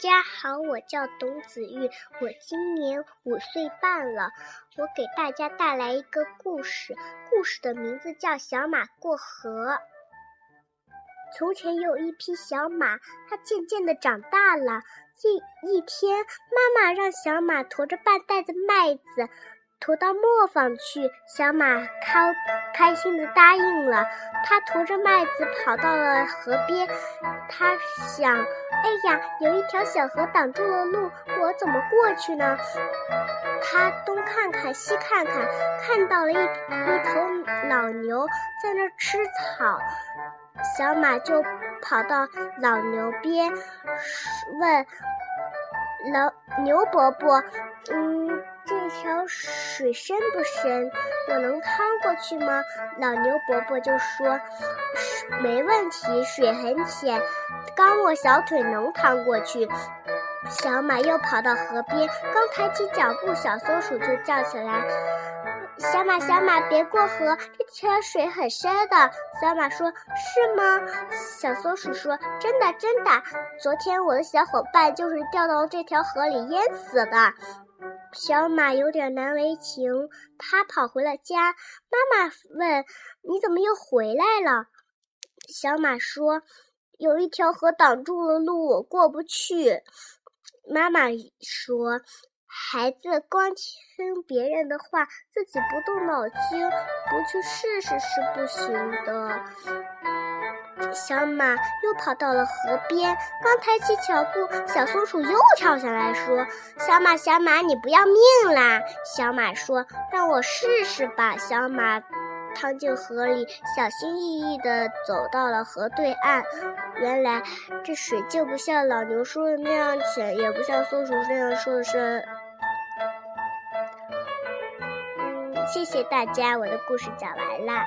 [0.00, 1.90] 家好，我叫董子玉，
[2.22, 4.30] 我今年五岁半了。
[4.78, 6.96] 我给大家带来一个故事，
[7.28, 9.72] 故事的名字叫《小马过河》。
[11.36, 12.96] 从前有一匹小马，
[13.28, 14.80] 它渐渐的长大了。
[15.18, 15.28] 这
[15.68, 19.28] 一天，妈妈让小马驮着半袋子麦子。
[19.80, 21.64] 驮到磨坊去，小马
[22.02, 22.36] 开
[22.74, 24.06] 开心的答应了。
[24.44, 26.86] 他驮着麦子跑到了河边，
[27.48, 28.36] 他想
[28.84, 32.58] ：“哎呀，有一条小河挡住了路，我怎么过去呢？”
[33.64, 35.34] 他东看看西看看，
[35.80, 37.20] 看到了一一头
[37.70, 38.26] 老牛
[38.62, 39.80] 在那吃草，
[40.76, 41.42] 小马就
[41.82, 42.28] 跑到
[42.60, 43.50] 老牛边，
[44.60, 44.86] 问
[46.12, 47.42] 老牛伯伯
[47.90, 50.92] ：“嗯。”这条水深不深？
[51.28, 52.62] 我能趟过去吗？
[53.00, 54.38] 老牛伯伯就说
[55.42, 57.20] ：“没问题，水很浅，
[57.74, 59.68] 刚我小腿能趟过去。”
[60.48, 64.84] 小马又跑到河边，刚抬起脚步，小松鼠就叫起来
[65.76, 68.96] ：“小马，小马，别过河，这条水很深的。”
[69.42, 73.10] 小马说：“是吗？”小松鼠说：“真的，真的。
[73.60, 77.32] 昨天我的小伙伴就是掉到这条河里淹死的。”
[78.12, 81.54] 小马有点难为情，他跑回了家。
[81.88, 82.84] 妈妈问
[83.22, 84.66] ：“你怎么又回来了？”
[85.48, 86.42] 小马说
[86.98, 89.82] ：“有一条河挡住了路，我过不去。”
[90.68, 91.06] 妈妈
[91.40, 92.00] 说
[92.46, 96.68] ：“孩子光听别人的话，自己不动脑筋，
[97.08, 98.72] 不去试试是不行
[99.04, 99.44] 的。”
[100.92, 106.46] 小马又跑到了河边，刚抬起脚步，小松鼠又跳下来说
[106.78, 108.80] ：“小马，小马，你不要命啦！”
[109.16, 112.00] 小马说：“让我试试吧。”小马
[112.54, 116.42] 趟进河里，小心翼翼地走到了河对岸。
[116.96, 117.42] 原来
[117.84, 122.24] 这水就不像老牛说的那样浅，也不像松鼠那样说的深。
[125.18, 127.84] 嗯，谢谢大家，我的故事讲完了。